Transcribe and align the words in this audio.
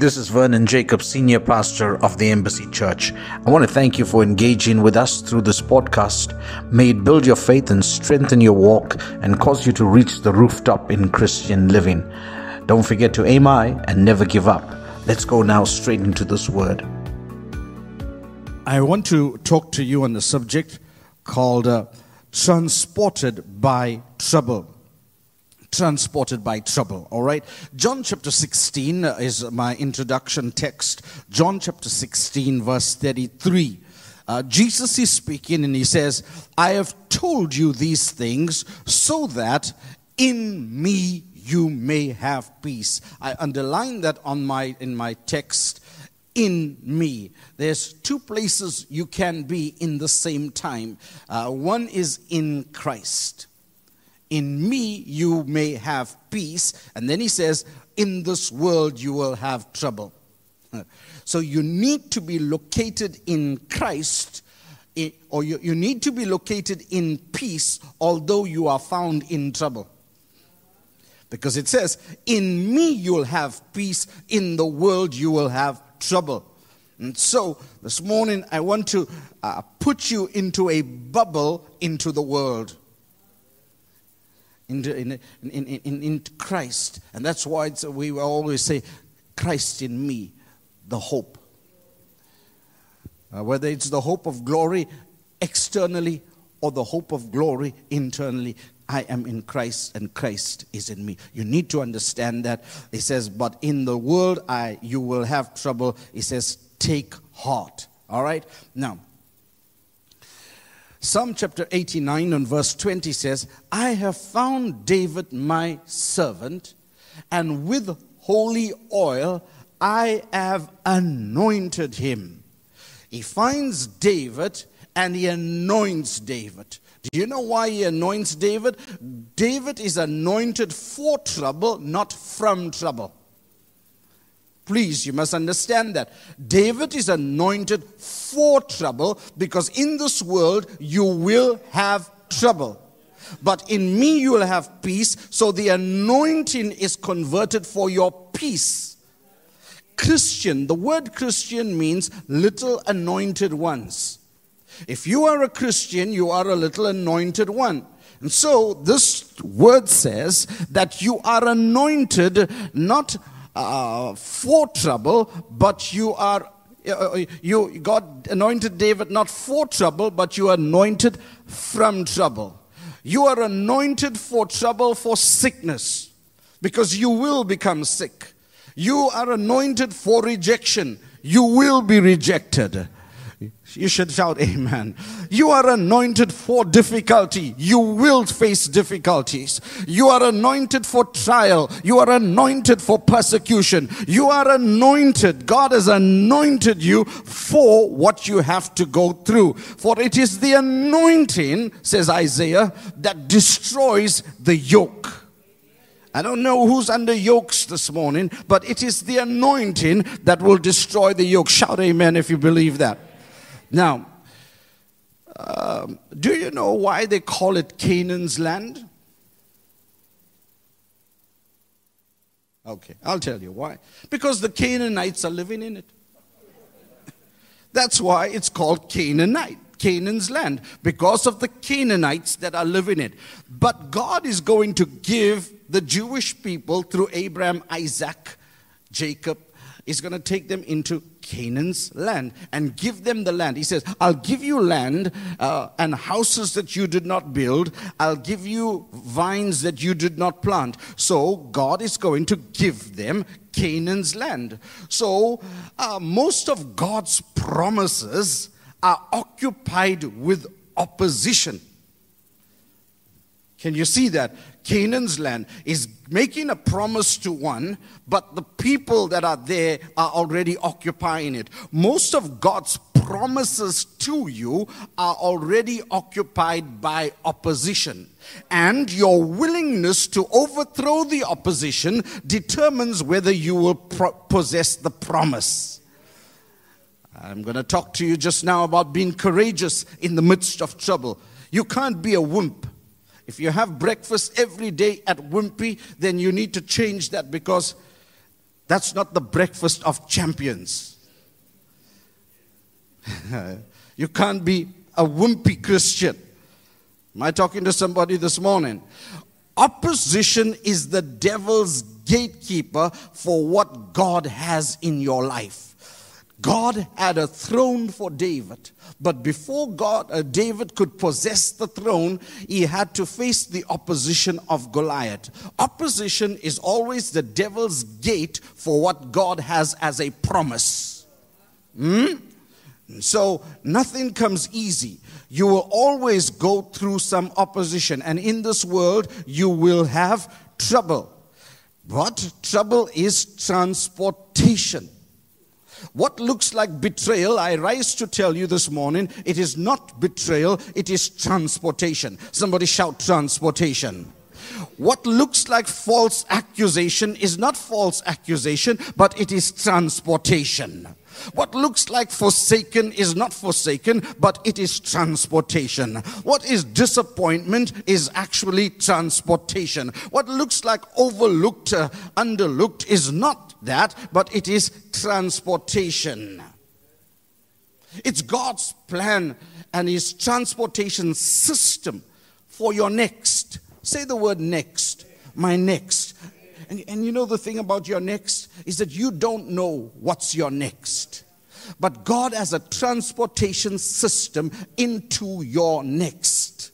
This 0.00 0.16
is 0.16 0.30
Vernon 0.30 0.64
Jacob, 0.64 1.02
Senior 1.02 1.40
Pastor 1.40 2.02
of 2.02 2.16
the 2.16 2.30
Embassy 2.30 2.64
Church. 2.70 3.12
I 3.12 3.50
want 3.50 3.68
to 3.68 3.70
thank 3.70 3.98
you 3.98 4.06
for 4.06 4.22
engaging 4.22 4.80
with 4.80 4.96
us 4.96 5.20
through 5.20 5.42
this 5.42 5.60
podcast. 5.60 6.32
May 6.72 6.88
it 6.88 7.04
build 7.04 7.26
your 7.26 7.36
faith 7.36 7.70
and 7.70 7.84
strengthen 7.84 8.40
your 8.40 8.54
walk 8.54 8.96
and 9.20 9.38
cause 9.38 9.66
you 9.66 9.74
to 9.74 9.84
reach 9.84 10.22
the 10.22 10.32
rooftop 10.32 10.90
in 10.90 11.10
Christian 11.10 11.68
living. 11.68 12.02
Don't 12.64 12.82
forget 12.82 13.12
to 13.12 13.26
aim 13.26 13.44
high 13.44 13.78
and 13.88 14.02
never 14.02 14.24
give 14.24 14.48
up. 14.48 14.66
Let's 15.06 15.26
go 15.26 15.42
now 15.42 15.64
straight 15.64 16.00
into 16.00 16.24
this 16.24 16.48
word. 16.48 16.80
I 18.66 18.80
want 18.80 19.04
to 19.08 19.36
talk 19.44 19.70
to 19.72 19.84
you 19.84 20.04
on 20.04 20.14
the 20.14 20.22
subject 20.22 20.78
called 21.24 21.66
uh, 21.66 21.84
Transported 22.32 23.60
by 23.60 24.00
Trouble 24.18 24.79
transported 25.70 26.42
by 26.42 26.60
trouble. 26.60 27.08
All 27.10 27.22
right. 27.22 27.44
John 27.76 28.02
chapter 28.02 28.30
16 28.30 29.04
is 29.04 29.50
my 29.50 29.76
introduction 29.76 30.52
text. 30.52 31.02
John 31.30 31.60
chapter 31.60 31.88
16, 31.88 32.62
verse 32.62 32.94
33. 32.94 33.80
Uh, 34.26 34.42
Jesus 34.44 34.98
is 34.98 35.10
speaking 35.10 35.64
and 35.64 35.74
he 35.74 35.84
says, 35.84 36.22
I 36.56 36.70
have 36.70 36.94
told 37.08 37.54
you 37.54 37.72
these 37.72 38.10
things 38.10 38.64
so 38.86 39.26
that 39.28 39.72
in 40.16 40.82
me 40.82 41.24
you 41.34 41.68
may 41.68 42.08
have 42.08 42.62
peace. 42.62 43.00
I 43.20 43.34
underline 43.38 44.02
that 44.02 44.18
on 44.24 44.44
my 44.44 44.76
in 44.78 44.94
my 44.94 45.14
text 45.14 45.82
in 46.34 46.76
me. 46.82 47.32
There's 47.56 47.92
two 47.92 48.18
places 48.18 48.86
you 48.88 49.06
can 49.06 49.42
be 49.44 49.74
in 49.80 49.98
the 49.98 50.08
same 50.08 50.50
time. 50.50 50.98
Uh, 51.28 51.50
one 51.50 51.88
is 51.88 52.20
in 52.28 52.64
Christ 52.72 53.48
in 54.30 54.68
me 54.68 55.02
you 55.06 55.44
may 55.44 55.74
have 55.74 56.16
peace. 56.30 56.90
And 56.94 57.10
then 57.10 57.20
he 57.20 57.28
says, 57.28 57.64
In 57.96 58.22
this 58.22 58.50
world 58.50 58.98
you 58.98 59.12
will 59.12 59.34
have 59.34 59.72
trouble. 59.72 60.12
So 61.26 61.38
you 61.38 61.62
need 61.62 62.10
to 62.12 62.20
be 62.20 62.40
located 62.40 63.20
in 63.24 63.58
Christ, 63.70 64.42
or 65.28 65.44
you, 65.44 65.76
need 65.76 66.02
to 66.02 66.10
be 66.10 66.24
located 66.24 66.82
in 66.90 67.18
peace, 67.18 67.78
although 68.00 68.44
you 68.44 68.66
are 68.66 68.80
found 68.80 69.30
in 69.30 69.52
trouble. 69.52 69.86
Because 71.28 71.56
it 71.56 71.68
says, 71.68 71.98
In 72.26 72.74
me 72.74 72.90
you'll 72.90 73.22
have 73.22 73.60
peace, 73.72 74.08
in 74.28 74.56
the 74.56 74.66
world 74.66 75.14
you 75.14 75.30
will 75.30 75.50
have 75.50 75.80
trouble. 76.00 76.44
And 76.98 77.16
so 77.16 77.58
this 77.80 78.00
morning 78.00 78.44
I 78.50 78.58
want 78.58 78.88
to 78.88 79.08
uh, 79.44 79.62
put 79.78 80.10
you 80.10 80.26
into 80.34 80.68
a 80.68 80.82
bubble 80.82 81.64
into 81.80 82.10
the 82.10 82.22
world 82.22 82.76
in, 84.70 85.20
in, 85.42 85.66
in, 85.66 86.02
in 86.02 86.22
Christ. 86.38 87.00
And 87.12 87.24
that's 87.24 87.46
why 87.46 87.72
we 87.88 88.12
always 88.12 88.62
say, 88.62 88.82
Christ 89.36 89.82
in 89.82 90.06
me, 90.06 90.32
the 90.88 90.98
hope. 90.98 91.38
Uh, 93.34 93.44
whether 93.44 93.68
it's 93.68 93.90
the 93.90 94.00
hope 94.00 94.26
of 94.26 94.44
glory 94.44 94.86
externally 95.40 96.22
or 96.60 96.70
the 96.70 96.84
hope 96.84 97.12
of 97.12 97.30
glory 97.30 97.74
internally, 97.90 98.56
I 98.88 99.02
am 99.02 99.24
in 99.24 99.42
Christ 99.42 99.96
and 99.96 100.12
Christ 100.12 100.64
is 100.72 100.90
in 100.90 101.06
me. 101.06 101.16
You 101.32 101.44
need 101.44 101.70
to 101.70 101.80
understand 101.80 102.44
that. 102.44 102.64
He 102.90 102.98
says, 102.98 103.28
but 103.28 103.56
in 103.62 103.84
the 103.84 103.96
world 103.96 104.40
I 104.48 104.78
you 104.82 105.00
will 105.00 105.24
have 105.24 105.54
trouble. 105.54 105.96
He 106.12 106.22
says, 106.22 106.58
take 106.78 107.14
heart. 107.32 107.86
All 108.08 108.24
right? 108.24 108.44
Now, 108.74 108.98
Psalm 111.02 111.32
chapter 111.32 111.66
89 111.72 112.34
and 112.34 112.46
verse 112.46 112.74
20 112.74 113.10
says, 113.12 113.46
I 113.72 113.90
have 113.94 114.18
found 114.18 114.84
David 114.84 115.32
my 115.32 115.78
servant, 115.86 116.74
and 117.32 117.64
with 117.66 117.96
holy 118.18 118.72
oil 118.92 119.42
I 119.80 120.22
have 120.30 120.70
anointed 120.84 121.94
him. 121.94 122.44
He 123.08 123.22
finds 123.22 123.86
David 123.86 124.62
and 124.94 125.16
he 125.16 125.26
anoints 125.26 126.20
David. 126.20 126.76
Do 127.02 127.18
you 127.18 127.26
know 127.26 127.40
why 127.40 127.70
he 127.70 127.84
anoints 127.84 128.34
David? 128.34 128.76
David 129.36 129.80
is 129.80 129.96
anointed 129.96 130.74
for 130.74 131.16
trouble, 131.20 131.78
not 131.78 132.12
from 132.12 132.70
trouble. 132.70 133.14
Please, 134.70 135.04
you 135.04 135.12
must 135.12 135.34
understand 135.34 135.96
that. 135.96 136.12
David 136.46 136.94
is 136.94 137.08
anointed 137.08 137.82
for 137.82 138.60
trouble 138.60 139.18
because 139.36 139.68
in 139.70 139.96
this 139.96 140.22
world 140.22 140.70
you 140.78 141.02
will 141.02 141.58
have 141.72 142.08
trouble. 142.28 142.80
But 143.42 143.68
in 143.68 143.98
me 143.98 144.20
you 144.20 144.30
will 144.30 144.46
have 144.46 144.80
peace. 144.80 145.16
So 145.30 145.50
the 145.50 145.70
anointing 145.70 146.70
is 146.70 146.94
converted 146.94 147.66
for 147.66 147.90
your 147.90 148.12
peace. 148.32 148.96
Christian, 149.96 150.68
the 150.68 150.76
word 150.76 151.16
Christian 151.16 151.76
means 151.76 152.08
little 152.28 152.80
anointed 152.86 153.52
ones. 153.52 154.20
If 154.86 155.04
you 155.04 155.24
are 155.24 155.42
a 155.42 155.48
Christian, 155.48 156.12
you 156.12 156.30
are 156.30 156.48
a 156.48 156.54
little 156.54 156.86
anointed 156.86 157.50
one. 157.50 157.84
And 158.20 158.30
so 158.30 158.74
this 158.74 159.36
word 159.42 159.88
says 159.88 160.46
that 160.70 161.02
you 161.02 161.18
are 161.24 161.48
anointed 161.48 162.48
not 162.72 163.16
uh, 163.60 164.14
for 164.14 164.68
trouble, 164.68 165.30
but 165.50 165.92
you 165.92 166.14
are 166.14 166.50
uh, 166.88 166.92
uh, 166.92 167.24
you 167.42 167.78
God 167.80 168.28
anointed 168.30 168.78
David 168.78 169.10
not 169.10 169.28
for 169.28 169.66
trouble, 169.66 170.10
but 170.10 170.38
you 170.38 170.48
are 170.48 170.54
anointed 170.54 171.18
from 171.46 172.04
trouble. 172.04 172.58
You 173.02 173.26
are 173.26 173.42
anointed 173.42 174.18
for 174.18 174.46
trouble 174.46 174.94
for 174.94 175.16
sickness 175.16 176.10
because 176.62 176.96
you 176.96 177.10
will 177.10 177.44
become 177.44 177.84
sick. 177.84 178.32
You 178.74 179.10
are 179.14 179.32
anointed 179.32 179.94
for 179.94 180.22
rejection. 180.22 180.98
You 181.22 181.44
will 181.44 181.82
be 181.82 182.00
rejected. 182.00 182.88
You 183.72 183.88
should 183.88 184.12
shout 184.12 184.38
amen. 184.38 184.96
You 185.30 185.48
are 185.48 185.70
anointed 185.70 186.30
for 186.30 186.62
difficulty. 186.62 187.54
You 187.56 187.78
will 187.78 188.26
face 188.26 188.66
difficulties. 188.66 189.62
You 189.88 190.08
are 190.08 190.24
anointed 190.24 190.84
for 190.84 191.06
trial. 191.06 191.70
You 191.82 192.00
are 192.00 192.10
anointed 192.10 192.82
for 192.82 192.98
persecution. 192.98 193.88
You 194.06 194.28
are 194.28 194.50
anointed. 194.50 195.46
God 195.46 195.72
has 195.72 195.88
anointed 195.88 196.82
you 196.82 197.06
for 197.06 197.88
what 197.88 198.28
you 198.28 198.40
have 198.40 198.74
to 198.74 198.84
go 198.84 199.12
through. 199.12 199.54
For 199.54 199.98
it 199.98 200.18
is 200.18 200.40
the 200.40 200.52
anointing, 200.54 201.72
says 201.80 202.10
Isaiah, 202.10 202.74
that 202.98 203.26
destroys 203.26 204.22
the 204.38 204.56
yoke. 204.56 205.28
I 206.12 206.20
don't 206.20 206.42
know 206.42 206.66
who's 206.66 206.90
under 206.90 207.14
yokes 207.14 207.64
this 207.64 207.90
morning, 207.90 208.30
but 208.48 208.68
it 208.68 208.82
is 208.82 209.02
the 209.02 209.16
anointing 209.18 210.04
that 210.24 210.42
will 210.42 210.58
destroy 210.58 211.14
the 211.14 211.24
yoke. 211.24 211.48
Shout 211.48 211.80
amen 211.80 212.16
if 212.16 212.28
you 212.28 212.36
believe 212.36 212.76
that. 212.78 212.98
Now, 213.70 214.06
um, 215.36 215.98
do 216.18 216.34
you 216.34 216.50
know 216.50 216.72
why 216.72 217.06
they 217.06 217.20
call 217.20 217.56
it 217.56 217.78
Canaan's 217.78 218.38
land? 218.38 218.88
Okay, 222.66 222.94
I'll 223.04 223.20
tell 223.20 223.40
you 223.40 223.52
why. 223.52 223.78
Because 224.10 224.40
the 224.40 224.48
Canaanites 224.48 225.24
are 225.24 225.30
living 225.30 225.62
in 225.62 225.78
it. 225.78 225.84
That's 227.72 228.00
why 228.00 228.28
it's 228.28 228.48
called 228.48 228.88
Canaanite, 228.88 229.58
Canaan's 229.78 230.30
land, 230.30 230.60
because 230.82 231.26
of 231.26 231.40
the 231.40 231.48
Canaanites 231.48 232.36
that 232.36 232.54
are 232.54 232.64
living 232.64 233.00
it. 233.00 233.14
But 233.48 233.90
God 233.90 234.26
is 234.26 234.40
going 234.40 234.74
to 234.74 234.86
give 234.86 235.50
the 235.70 235.80
Jewish 235.80 236.40
people 236.42 236.82
through 236.82 237.08
Abraham, 237.12 237.64
Isaac, 237.70 238.36
Jacob, 238.92 239.38
is 239.86 240.00
going 240.00 240.12
to 240.12 240.18
take 240.18 240.48
them 240.48 240.62
into 240.64 241.02
Canaan's 241.22 241.94
land 241.94 242.32
and 242.52 242.76
give 242.76 243.04
them 243.04 243.24
the 243.24 243.32
land. 243.32 243.56
He 243.56 243.62
says, 243.62 243.84
I'll 244.00 244.14
give 244.14 244.42
you 244.42 244.60
land 244.60 245.12
uh, 245.38 245.68
and 245.78 245.94
houses 245.94 246.54
that 246.54 246.76
you 246.76 246.86
did 246.86 247.06
not 247.06 247.32
build. 247.32 247.72
I'll 247.98 248.16
give 248.16 248.46
you 248.46 248.86
vines 248.92 249.62
that 249.62 249.82
you 249.82 249.94
did 249.94 250.18
not 250.18 250.42
plant. 250.42 250.76
So 250.96 251.36
God 251.36 251.82
is 251.82 251.96
going 251.96 252.26
to 252.26 252.36
give 252.36 252.96
them 252.96 253.24
Canaan's 253.52 254.14
land. 254.14 254.58
So 254.88 255.40
uh, 255.78 255.98
most 256.00 256.48
of 256.48 256.76
God's 256.76 257.20
promises 257.20 258.50
are 258.82 259.00
occupied 259.12 260.04
with 260.04 260.46
opposition. 260.76 261.60
Can 263.58 263.74
you 263.74 263.84
see 263.84 264.08
that? 264.08 264.34
Canaan's 264.64 265.18
land 265.18 265.46
is 265.64 265.88
making 266.08 266.50
a 266.50 266.56
promise 266.56 267.16
to 267.18 267.32
one, 267.32 267.78
but 268.06 268.34
the 268.34 268.42
people 268.42 269.08
that 269.08 269.24
are 269.24 269.36
there 269.36 269.78
are 269.96 270.10
already 270.10 270.56
occupying 270.58 271.34
it. 271.34 271.50
Most 271.72 272.14
of 272.14 272.40
God's 272.40 272.78
promises 272.94 273.84
to 273.84 274.28
you 274.28 274.68
are 274.96 275.14
already 275.14 275.80
occupied 275.90 276.80
by 276.80 277.12
opposition. 277.24 278.08
And 278.50 278.92
your 278.92 279.24
willingness 279.24 280.06
to 280.08 280.26
overthrow 280.32 281.04
the 281.04 281.24
opposition 281.24 282.04
determines 282.26 283.02
whether 283.02 283.32
you 283.32 283.56
will 283.56 283.74
pro- 283.74 284.12
possess 284.12 284.76
the 284.76 284.90
promise. 284.90 285.80
I'm 287.20 287.42
going 287.42 287.56
to 287.56 287.62
talk 287.62 287.94
to 287.94 288.06
you 288.06 288.16
just 288.16 288.44
now 288.44 288.64
about 288.64 288.92
being 288.92 289.12
courageous 289.12 289.84
in 290.00 290.14
the 290.14 290.22
midst 290.22 290.62
of 290.62 290.78
trouble. 290.78 291.18
You 291.50 291.64
can't 291.64 292.00
be 292.00 292.14
a 292.14 292.20
wimp. 292.20 292.66
If 293.26 293.38
you 293.38 293.50
have 293.50 293.78
breakfast 293.78 294.38
every 294.38 294.70
day 294.70 295.02
at 295.06 295.18
Wimpy, 295.18 295.78
then 295.98 296.18
you 296.18 296.32
need 296.32 296.54
to 296.54 296.60
change 296.60 297.10
that 297.10 297.30
because 297.30 297.74
That's 298.70 298.94
not 298.94 299.14
the 299.14 299.20
breakfast 299.20 299.82
of 299.82 300.06
champions. 300.06 300.96
you 303.96 304.06
can't 304.06 304.44
be 304.44 304.68
a 304.96 305.04
wimpy 305.04 305.60
Christian. 305.60 306.16
Am 307.16 307.22
I 307.22 307.32
talking 307.32 307.64
to 307.64 307.72
somebody 307.72 308.16
this 308.16 308.38
morning? 308.38 308.80
Opposition 309.56 310.54
is 310.62 310.88
the 310.88 311.02
devil's 311.02 311.82
gatekeeper 311.82 312.90
for 313.12 313.44
what 313.44 313.92
God 313.92 314.26
has 314.26 314.78
in 314.82 315.00
your 315.00 315.24
life. 315.24 315.69
God 316.40 316.86
had 316.96 317.18
a 317.18 317.26
throne 317.26 317.88
for 317.88 318.10
David, 318.10 318.70
but 319.00 319.22
before 319.22 319.70
God, 319.70 320.10
uh, 320.10 320.22
David 320.22 320.74
could 320.74 320.98
possess 320.98 321.50
the 321.50 321.66
throne, 321.66 322.20
he 322.48 322.62
had 322.62 322.94
to 322.94 323.04
face 323.06 323.44
the 323.44 323.64
opposition 323.68 324.38
of 324.48 324.72
Goliath. 324.72 325.30
Opposition 325.58 326.36
is 326.38 326.58
always 326.58 327.10
the 327.10 327.22
devil's 327.22 327.84
gate 327.84 328.40
for 328.54 328.80
what 328.80 329.12
God 329.12 329.40
has 329.40 329.74
as 329.80 330.00
a 330.00 330.10
promise. 330.10 331.06
Hmm? 331.76 332.14
So 333.00 333.42
nothing 333.62 334.14
comes 334.14 334.48
easy. 334.52 334.98
You 335.28 335.46
will 335.46 335.68
always 335.70 336.30
go 336.30 336.62
through 336.62 336.98
some 337.00 337.32
opposition, 337.36 338.02
and 338.02 338.18
in 338.18 338.42
this 338.42 338.64
world, 338.64 339.12
you 339.26 339.48
will 339.48 339.84
have 339.84 340.34
trouble. 340.58 341.12
But 341.86 342.32
trouble 342.42 342.88
is 342.94 343.24
transportation. 343.36 344.88
What 345.92 346.20
looks 346.20 346.54
like 346.54 346.80
betrayal, 346.80 347.38
I 347.38 347.56
rise 347.56 347.94
to 347.96 348.06
tell 348.06 348.36
you 348.36 348.46
this 348.46 348.70
morning, 348.70 349.08
it 349.24 349.38
is 349.38 349.56
not 349.56 350.00
betrayal, 350.00 350.60
it 350.74 350.90
is 350.90 351.08
transportation. 351.08 352.18
Somebody 352.32 352.66
shout 352.66 353.00
transportation. 353.00 354.12
What 354.76 355.06
looks 355.06 355.48
like 355.48 355.66
false 355.66 356.24
accusation 356.28 357.16
is 357.16 357.38
not 357.38 357.56
false 357.56 358.02
accusation, 358.06 358.78
but 358.96 359.18
it 359.20 359.32
is 359.32 359.52
transportation. 359.52 360.88
What 361.34 361.54
looks 361.54 361.90
like 361.90 362.10
forsaken 362.10 362.92
is 362.92 363.14
not 363.14 363.32
forsaken, 363.32 364.02
but 364.18 364.38
it 364.44 364.58
is 364.58 364.80
transportation. 364.80 365.96
What 366.22 366.44
is 366.50 366.64
disappointment 366.64 367.72
is 367.86 368.10
actually 368.14 368.70
transportation. 368.70 369.88
What 370.10 370.28
looks 370.28 370.64
like 370.64 370.82
overlooked, 370.96 371.72
uh, 371.72 371.90
underlooked 372.16 372.86
is 372.86 373.12
not 373.12 373.49
that, 373.62 373.94
but 374.12 374.34
it 374.34 374.48
is 374.48 374.70
transportation. 374.92 376.42
It's 378.04 378.22
God's 378.22 378.72
plan 378.86 379.36
and 379.72 379.88
His 379.88 380.12
transportation 380.12 381.14
system 381.14 382.02
for 382.46 382.72
your 382.72 382.90
next. 382.90 383.58
Say 383.82 384.04
the 384.04 384.16
word 384.16 384.40
next. 384.40 385.06
My 385.34 385.56
next. 385.56 386.16
And, 386.68 386.84
and 386.86 387.04
you 387.04 387.12
know 387.12 387.24
the 387.24 387.38
thing 387.38 387.58
about 387.58 387.88
your 387.88 388.00
next 388.00 388.48
is 388.66 388.78
that 388.78 388.90
you 388.90 389.10
don't 389.10 389.48
know 389.48 389.90
what's 389.98 390.34
your 390.34 390.50
next. 390.50 391.24
But 391.78 392.04
God 392.04 392.32
has 392.32 392.52
a 392.52 392.58
transportation 392.58 393.78
system 393.78 394.50
into 394.76 395.42
your 395.42 395.84
next. 395.84 396.72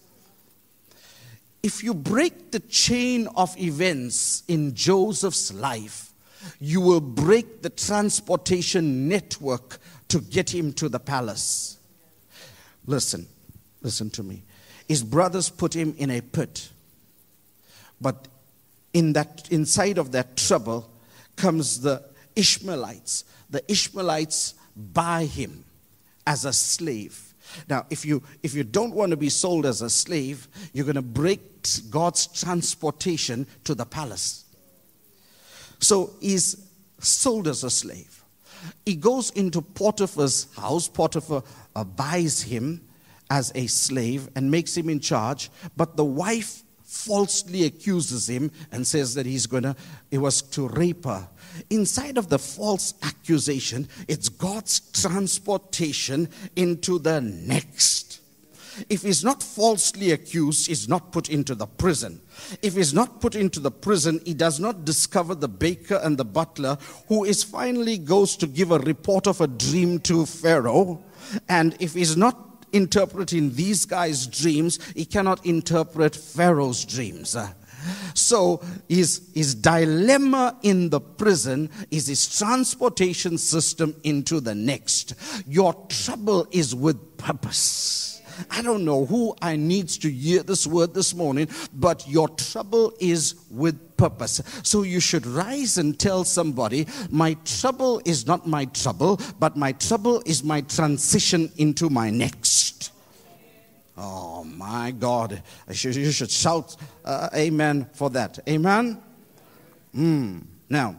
If 1.63 1.83
you 1.83 1.95
break 1.95 2.53
the 2.53 2.61
chain 2.61 3.27
of 3.35 3.59
events 3.59 4.45
in 4.47 4.75
Joseph's 4.75 5.53
life, 5.53 6.06
you 6.61 6.81
will 6.81 7.01
break 7.01 7.63
the 7.63 7.71
transportation 7.71 9.09
network 9.09 9.79
to 10.09 10.21
get 10.21 10.55
him 10.55 10.73
to 10.75 10.89
the 10.89 10.99
palace. 10.99 11.79
Listen, 12.87 13.27
listen 13.83 14.11
to 14.11 14.23
me. 14.23 14.43
His 14.89 15.03
brothers 15.03 15.51
put 15.51 15.75
him 15.75 15.95
in 15.99 16.11
a 16.11 16.21
pit. 16.21 16.71
But 18.01 18.29
in 18.93 19.13
that 19.15 19.49
inside 19.51 19.99
of 19.99 20.13
that 20.13 20.37
trouble 20.37 20.91
comes 21.35 21.81
the 21.81 22.03
Ishmaelites. 22.35 23.25
The 23.51 23.71
Ishmaelites 23.71 24.55
buy 24.75 25.25
him 25.25 25.65
as 26.27 26.45
a 26.45 26.53
slave. 26.53 27.35
Now, 27.69 27.87
if 27.91 28.05
you 28.05 28.23
if 28.43 28.55
you 28.55 28.65
don't 28.65 28.95
want 28.95 29.11
to 29.11 29.17
be 29.17 29.29
sold 29.29 29.67
as 29.67 29.83
a 29.83 29.91
slave, 29.91 30.49
you're 30.73 30.85
going 30.85 30.97
to 30.97 31.03
break 31.03 31.41
God's 31.91 32.27
transportation 32.27 33.47
to 33.65 33.75
the 33.75 33.85
palace. 33.85 34.46
So 35.79 36.11
he's 36.21 36.57
sold 37.01 37.49
as 37.49 37.65
a 37.65 37.71
slave. 37.71 38.23
He 38.85 38.97
goes 38.97 39.31
into 39.31 39.63
Potiphar's 39.63 40.49
house. 40.57 40.89
Potiphar 40.89 41.43
uh, 41.75 41.85
buys 41.85 42.43
him 42.43 42.83
as 43.31 43.53
a 43.55 43.67
slave 43.67 44.29
and 44.35 44.51
makes 44.51 44.77
him 44.77 44.89
in 44.89 45.01
charge. 45.01 45.51
But 45.77 45.97
the 45.97 46.05
wife 46.05 46.63
falsely 46.85 47.65
accuses 47.65 48.29
him 48.29 48.51
and 48.73 48.87
says 48.87 49.15
that 49.15 49.27
he's 49.27 49.47
going 49.47 49.65
to, 49.65 49.77
it 50.11 50.19
was 50.19 50.43
to 50.43 50.69
rape 50.69 51.05
her. 51.05 51.29
Inside 51.71 52.17
of 52.17 52.29
the 52.29 52.39
false 52.39 52.95
accusation, 53.03 53.89
it's 54.09 54.29
God's 54.29 54.81
transportation 54.81 56.29
into 56.55 56.99
the 56.99 57.21
next. 57.21 58.21
If 58.89 59.03
he's 59.03 59.25
not 59.25 59.43
falsely 59.43 60.11
accused, 60.13 60.67
he's 60.67 60.89
not 60.89 61.13
put 61.13 61.29
into 61.29 61.55
the 61.55 61.67
prison. 61.67 62.21
If 62.63 62.75
he's 62.75 62.93
not 62.93 63.21
put 63.21 63.35
into 63.35 63.61
the 63.61 63.71
prison, 63.71 64.21
he 64.25 64.35
does 64.35 64.61
not 64.61 64.85
discover 64.85 65.35
the 65.35 65.49
baker 65.49 66.01
and 66.03 66.19
the 66.19 66.25
butler, 66.25 66.79
who 67.09 67.25
is 67.25 67.43
finally 67.43 67.99
goes 67.99 68.37
to 68.37 68.47
give 68.47 68.71
a 68.71 68.79
report 68.79 69.27
of 69.27 69.41
a 69.41 69.47
dream 69.47 69.99
to 70.01 70.27
Pharaoh. 70.27 71.03
And 71.49 71.77
if 71.81 71.95
he's 71.95 72.17
not 72.17 72.67
interpreting 72.73 73.55
these 73.55 73.85
guys' 73.85 74.27
dreams, 74.27 74.79
he 74.95 75.05
cannot 75.05 75.45
interpret 75.47 76.15
Pharaoh's 76.15 76.85
dreams. 76.85 77.37
So 78.15 78.63
his, 78.89 79.23
his 79.35 79.55
dilemma 79.55 80.59
in 80.63 80.91
the 80.91 81.01
prison 81.01 81.71
is 81.91 82.07
his 82.07 82.39
transportation 82.39 83.39
system 83.39 83.95
into 84.05 84.41
the 84.41 84.55
next. 84.55 85.15
Your 85.47 85.75
trouble 85.89 86.47
is 86.51 86.75
with 86.75 87.17
purpose. 87.17 88.16
I 88.51 88.63
don't 88.63 88.85
know 88.85 89.07
who 89.07 89.35
I 89.43 89.57
needs 89.57 89.99
to 89.99 90.11
hear 90.11 90.43
this 90.43 90.67
word 90.67 90.95
this 90.95 91.15
morning, 91.15 91.49
but 91.73 92.07
your 92.09 92.29
trouble 92.29 92.93
is 93.01 93.35
with 93.51 93.97
purpose. 93.97 94.43
So 94.63 94.83
you 94.83 95.01
should 95.01 95.27
rise 95.27 95.79
and 95.79 95.99
tell 95.99 96.25
somebody, 96.25 96.87
my 97.11 97.35
trouble 97.45 98.01
is 98.05 98.27
not 98.27 98.47
my 98.47 98.67
trouble, 98.67 99.21
but 99.39 99.57
my 99.57 99.73
trouble 99.73 100.23
is 100.27 100.43
my 100.43 100.61
transition 100.63 101.51
into 101.57 101.91
my 101.91 102.11
next. 102.11 102.93
Oh 103.97 104.45
my 104.45 104.91
God. 104.91 105.43
You 105.69 106.11
should 106.13 106.31
shout 106.31 106.77
uh, 107.05 107.31
amen 107.35 107.89
for 107.95 108.11
that. 108.11 108.39
Amen? 108.49 109.01
Mm. 109.95 110.43
Now, 110.69 110.97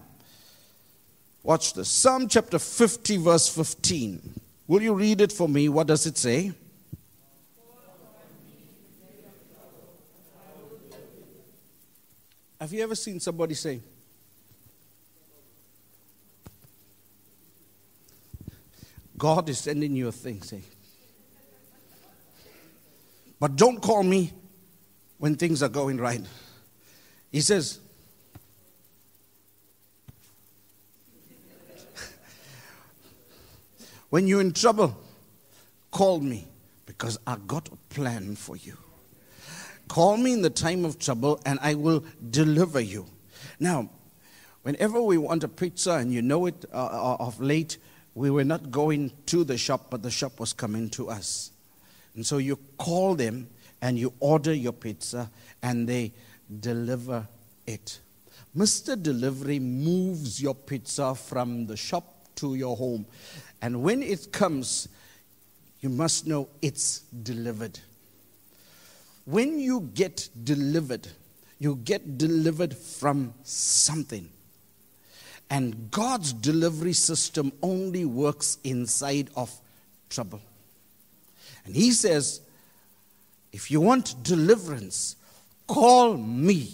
watch 1.44 1.74
this. 1.74 1.89
Psalm 1.89 2.28
chapter 2.28 2.57
50, 2.57 3.18
verse 3.18 3.48
15. 3.48 4.39
Will 4.67 4.82
you 4.82 4.94
read 4.94 5.22
it 5.22 5.32
for 5.32 5.48
me? 5.48 5.70
What 5.70 5.88
does 5.88 6.06
it 6.08 6.17
say? 6.17 6.53
Have 12.67 12.74
you 12.74 12.83
ever 12.83 12.95
seen 12.95 13.21
somebody 13.21 13.53
say, 13.53 13.79
God 19.17 19.47
is 19.47 19.57
sending 19.57 19.95
you 19.95 20.09
a 20.09 20.12
thing, 20.12 20.41
say, 20.41 20.63
but 23.39 23.55
don't 23.55 23.81
call 23.81 24.03
me 24.03 24.33
when 25.17 25.38
things 25.38 25.63
are 25.63 25.69
going 25.69 25.95
right. 25.95 26.19
He 27.31 27.39
says, 27.39 27.79
when 34.09 34.27
you're 34.27 34.41
in 34.41 34.51
trouble, 34.51 34.93
call 35.89 36.19
me 36.19 36.45
because 36.86 37.17
I 37.25 37.38
got 37.47 37.69
a 37.69 37.77
plan 37.93 38.36
for 38.36 38.57
you. 38.57 38.75
Call 39.88 40.17
me 40.17 40.34
in 40.34 40.41
the 40.41 40.50
time 40.50 40.86
of 40.86 41.00
trouble 41.00 41.39
and 41.46 41.60
I 41.62 41.75
will 41.75 42.03
deliver 42.29 42.79
you. 42.79 43.06
Now, 43.60 43.89
whenever 44.63 45.01
we 45.01 45.17
want 45.17 45.44
a 45.44 45.48
pizza, 45.48 45.94
and 45.94 46.12
you 46.12 46.22
know 46.22 46.46
it 46.46 46.65
uh, 46.74 46.77
uh, 46.77 47.17
of 47.20 47.39
late, 47.39 47.77
we 48.15 48.29
were 48.29 48.44
not 48.44 48.72
going 48.72 49.12
to 49.27 49.44
the 49.44 49.58
shop, 49.58 49.88
but 49.89 50.03
the 50.03 50.12
shop 50.12 50.39
was 50.39 50.53
coming 50.53 50.89
to 50.91 51.10
us. 51.10 51.51
And 52.15 52.25
so 52.25 52.38
you 52.38 52.58
call 52.77 53.15
them 53.15 53.48
and 53.82 53.98
you 53.98 54.13
order 54.20 54.53
your 54.53 54.74
pizza 54.74 55.29
and 55.62 55.88
they 55.88 56.13
deliver 56.60 57.27
it. 57.65 58.00
Mr. 58.56 59.01
Delivery 59.01 59.60
moves 59.60 60.41
your 60.41 60.56
pizza 60.56 61.13
from 61.13 61.67
the 61.67 61.77
shop 61.77 62.27
to 62.36 62.56
your 62.56 62.75
home. 62.75 63.06
And 63.62 63.84
when 63.84 64.01
it 64.01 64.32
comes, 64.32 64.89
you 65.79 65.89
must 65.89 66.25
know 66.25 66.50
it's 66.62 67.01
delivered. 67.01 67.79
When 69.27 69.60
you 69.60 69.81
get 69.93 70.29
delivered, 70.41 71.05
you 71.60 71.75
get 71.75 72.17
delivered 72.17 72.74
from 72.74 73.34
something. 73.43 74.29
And 75.50 75.91
God's 75.91 76.31
delivery 76.31 76.93
system 76.93 77.51
only 77.62 78.05
works 78.05 78.57
inside 78.63 79.29
of 79.36 79.53
trouble. 80.10 80.39
And 81.65 81.75
He 81.75 81.91
says, 81.91 82.39
if 83.51 83.69
you 83.69 83.81
want 83.81 84.24
deliverance, 84.24 85.17
call 85.67 86.15
me 86.15 86.72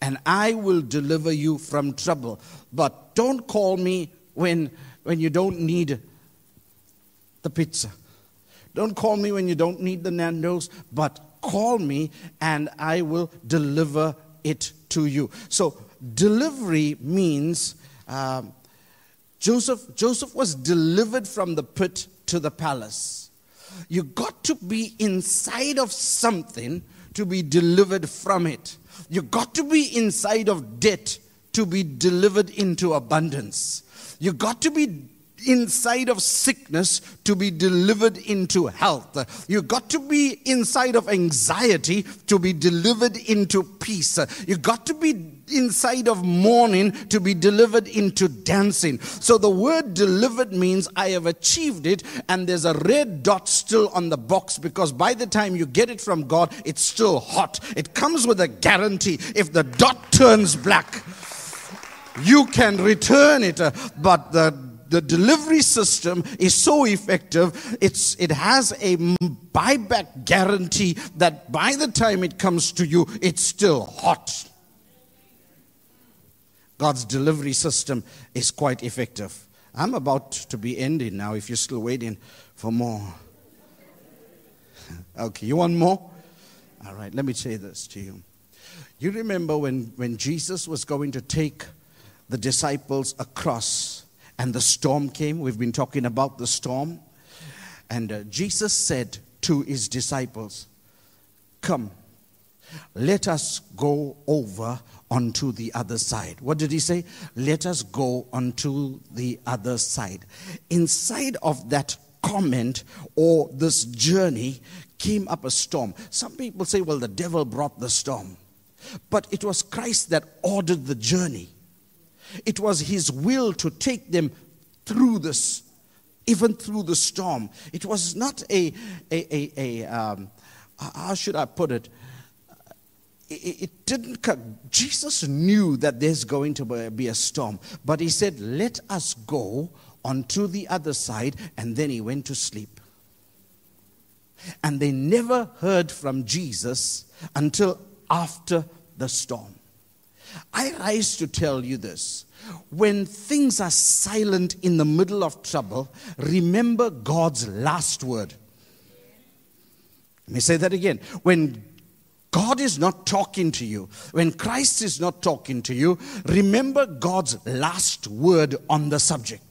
and 0.00 0.16
I 0.24 0.54
will 0.54 0.80
deliver 0.80 1.30
you 1.30 1.58
from 1.58 1.92
trouble. 1.92 2.40
But 2.72 3.14
don't 3.14 3.46
call 3.46 3.76
me 3.76 4.10
when, 4.32 4.70
when 5.02 5.20
you 5.20 5.28
don't 5.28 5.60
need 5.60 6.00
the 7.42 7.50
pizza. 7.50 7.90
Don't 8.74 8.94
call 8.94 9.18
me 9.18 9.32
when 9.32 9.48
you 9.48 9.54
don't 9.54 9.82
need 9.82 10.02
the 10.02 10.10
Nando's, 10.10 10.70
but 10.90 11.20
call 11.40 11.78
me 11.78 12.10
and 12.40 12.68
I 12.78 13.02
will 13.02 13.30
deliver 13.46 14.14
it 14.44 14.72
to 14.90 15.06
you. 15.06 15.30
So, 15.48 15.76
delivery 16.14 16.96
means 17.00 17.74
um, 18.08 18.52
Joseph, 19.38 19.94
Joseph 19.94 20.34
was 20.34 20.54
delivered 20.54 21.26
from 21.26 21.54
the 21.54 21.62
pit 21.62 22.06
to 22.26 22.40
the 22.40 22.50
palace. 22.50 23.30
You 23.88 24.02
got 24.02 24.44
to 24.44 24.54
be 24.54 24.94
inside 24.98 25.78
of 25.78 25.92
something 25.92 26.82
to 27.14 27.24
be 27.24 27.42
delivered 27.42 28.08
from 28.08 28.46
it. 28.46 28.76
You 29.08 29.22
got 29.22 29.54
to 29.54 29.64
be 29.64 29.96
inside 29.96 30.48
of 30.48 30.80
debt 30.80 31.18
to 31.52 31.66
be 31.66 31.82
delivered 31.82 32.50
into 32.50 32.94
abundance. 32.94 33.82
You 34.18 34.32
got 34.32 34.62
to 34.62 34.70
be 34.70 35.08
inside 35.46 36.08
of 36.08 36.22
sickness 36.22 37.00
to 37.24 37.34
be 37.34 37.50
delivered 37.50 38.18
into 38.18 38.66
health. 38.66 39.46
You 39.48 39.62
got 39.62 39.90
to 39.90 39.98
be 39.98 40.40
inside 40.44 40.96
of 40.96 41.08
anxiety 41.08 42.02
to 42.26 42.38
be 42.38 42.52
delivered 42.52 43.16
into 43.16 43.62
peace. 43.62 44.18
You 44.46 44.56
got 44.56 44.86
to 44.86 44.94
be 44.94 45.40
inside 45.52 46.08
of 46.08 46.24
mourning 46.24 46.92
to 47.08 47.20
be 47.20 47.34
delivered 47.34 47.88
into 47.88 48.28
dancing. 48.28 49.00
So 49.00 49.38
the 49.38 49.50
word 49.50 49.94
delivered 49.94 50.52
means 50.52 50.88
I 50.96 51.10
have 51.10 51.26
achieved 51.26 51.86
it, 51.86 52.02
and 52.28 52.46
there's 52.46 52.64
a 52.64 52.74
red 52.74 53.22
dot 53.22 53.48
still 53.48 53.88
on 53.88 54.08
the 54.08 54.18
box 54.18 54.58
because 54.58 54.92
by 54.92 55.14
the 55.14 55.26
time 55.26 55.56
you 55.56 55.66
get 55.66 55.90
it 55.90 56.00
from 56.00 56.26
God, 56.26 56.54
it's 56.64 56.82
still 56.82 57.20
hot. 57.20 57.60
It 57.76 57.94
comes 57.94 58.26
with 58.26 58.40
a 58.40 58.48
guarantee. 58.48 59.18
If 59.34 59.52
the 59.52 59.64
dot 59.64 60.12
turns 60.12 60.56
black, 60.56 61.02
you 62.22 62.46
can 62.46 62.76
return 62.76 63.42
it, 63.42 63.60
uh, 63.60 63.70
but 63.98 64.32
the 64.32 64.69
the 64.90 65.00
delivery 65.00 65.62
system 65.62 66.24
is 66.38 66.54
so 66.54 66.84
effective, 66.84 67.78
it's, 67.80 68.16
it 68.16 68.32
has 68.32 68.72
a 68.80 68.96
buyback 68.96 70.24
guarantee 70.24 70.98
that 71.16 71.50
by 71.50 71.76
the 71.76 71.88
time 71.88 72.24
it 72.24 72.38
comes 72.38 72.72
to 72.72 72.86
you, 72.86 73.06
it's 73.22 73.40
still 73.40 73.86
hot. 73.86 74.48
God's 76.76 77.04
delivery 77.04 77.52
system 77.52 78.02
is 78.34 78.50
quite 78.50 78.82
effective. 78.82 79.46
I'm 79.74 79.94
about 79.94 80.32
to 80.32 80.58
be 80.58 80.76
ending 80.76 81.16
now 81.16 81.34
if 81.34 81.48
you're 81.48 81.56
still 81.56 81.80
waiting 81.80 82.16
for 82.54 82.72
more. 82.72 83.02
Okay, 85.16 85.46
you 85.46 85.54
want 85.54 85.74
more? 85.74 86.10
All 86.84 86.94
right, 86.94 87.14
let 87.14 87.24
me 87.24 87.32
say 87.32 87.54
this 87.54 87.86
to 87.88 88.00
you. 88.00 88.22
You 88.98 89.12
remember 89.12 89.56
when, 89.56 89.92
when 89.94 90.16
Jesus 90.16 90.66
was 90.66 90.84
going 90.84 91.12
to 91.12 91.20
take 91.20 91.64
the 92.28 92.36
disciples 92.36 93.14
across 93.20 94.04
and 94.40 94.54
the 94.54 94.60
storm 94.60 95.10
came. 95.10 95.38
We've 95.38 95.58
been 95.58 95.70
talking 95.70 96.06
about 96.06 96.38
the 96.38 96.46
storm. 96.46 96.98
And 97.90 98.10
uh, 98.10 98.22
Jesus 98.22 98.72
said 98.72 99.18
to 99.42 99.60
his 99.60 99.86
disciples, 99.86 100.66
Come, 101.60 101.90
let 102.94 103.28
us 103.28 103.60
go 103.76 104.16
over 104.26 104.80
onto 105.10 105.52
the 105.52 105.70
other 105.74 105.98
side. 105.98 106.40
What 106.40 106.56
did 106.56 106.72
he 106.72 106.78
say? 106.78 107.04
Let 107.36 107.66
us 107.66 107.82
go 107.82 108.28
onto 108.32 109.00
the 109.10 109.38
other 109.46 109.76
side. 109.76 110.24
Inside 110.70 111.36
of 111.42 111.68
that 111.68 111.98
comment 112.22 112.84
or 113.16 113.50
this 113.52 113.84
journey 113.84 114.62
came 114.96 115.28
up 115.28 115.44
a 115.44 115.50
storm. 115.50 115.92
Some 116.08 116.32
people 116.36 116.64
say, 116.64 116.80
well, 116.80 116.98
the 116.98 117.08
devil 117.08 117.44
brought 117.44 117.78
the 117.78 117.90
storm. 117.90 118.38
But 119.10 119.26
it 119.30 119.44
was 119.44 119.60
Christ 119.60 120.08
that 120.08 120.24
ordered 120.42 120.86
the 120.86 120.94
journey. 120.94 121.50
It 122.44 122.60
was 122.60 122.80
his 122.80 123.10
will 123.10 123.52
to 123.54 123.70
take 123.70 124.10
them 124.10 124.32
through 124.86 125.20
this, 125.20 125.62
even 126.26 126.54
through 126.54 126.84
the 126.84 126.96
storm. 126.96 127.50
It 127.72 127.84
was 127.84 128.14
not 128.14 128.42
a, 128.50 128.72
a, 129.10 129.34
a, 129.34 129.52
a 129.56 129.86
um, 129.86 130.30
how 130.78 131.14
should 131.14 131.36
I 131.36 131.44
put 131.44 131.72
it? 131.72 131.88
It, 133.28 133.86
didn't 133.86 134.22
come. 134.22 134.58
Jesus 134.70 135.26
knew 135.26 135.76
that 135.78 136.00
there's 136.00 136.24
going 136.24 136.54
to 136.54 136.90
be 136.90 137.08
a 137.08 137.14
storm, 137.14 137.60
but 137.84 138.00
he 138.00 138.08
said, 138.08 138.40
Let 138.40 138.80
us 138.88 139.14
go 139.14 139.70
onto 140.04 140.46
the 140.46 140.66
other 140.68 140.92
side, 140.92 141.36
and 141.56 141.76
then 141.76 141.90
he 141.90 142.00
went 142.00 142.26
to 142.26 142.34
sleep. 142.34 142.80
And 144.64 144.80
they 144.80 144.90
never 144.90 145.50
heard 145.58 145.92
from 145.92 146.24
Jesus 146.24 147.04
until 147.36 147.80
after 148.10 148.64
the 148.96 149.08
storm. 149.08 149.54
I 150.52 150.72
rise 150.78 151.16
to 151.18 151.26
tell 151.26 151.64
you 151.64 151.76
this. 151.76 152.24
When 152.70 153.06
things 153.06 153.60
are 153.60 153.70
silent 153.70 154.56
in 154.62 154.76
the 154.76 154.84
middle 154.84 155.22
of 155.22 155.42
trouble, 155.42 155.92
remember 156.16 156.90
God's 156.90 157.46
last 157.48 158.02
word. 158.02 158.34
Let 160.26 160.34
me 160.34 160.40
say 160.40 160.56
that 160.56 160.72
again. 160.72 161.00
When 161.22 161.64
God 162.30 162.60
is 162.60 162.78
not 162.78 163.06
talking 163.06 163.50
to 163.52 163.64
you, 163.64 163.88
when 164.12 164.32
Christ 164.32 164.82
is 164.82 165.00
not 165.00 165.22
talking 165.22 165.62
to 165.62 165.74
you, 165.74 165.98
remember 166.26 166.86
God's 166.86 167.44
last 167.46 168.06
word 168.06 168.56
on 168.68 168.88
the 168.88 169.00
subject. 169.00 169.49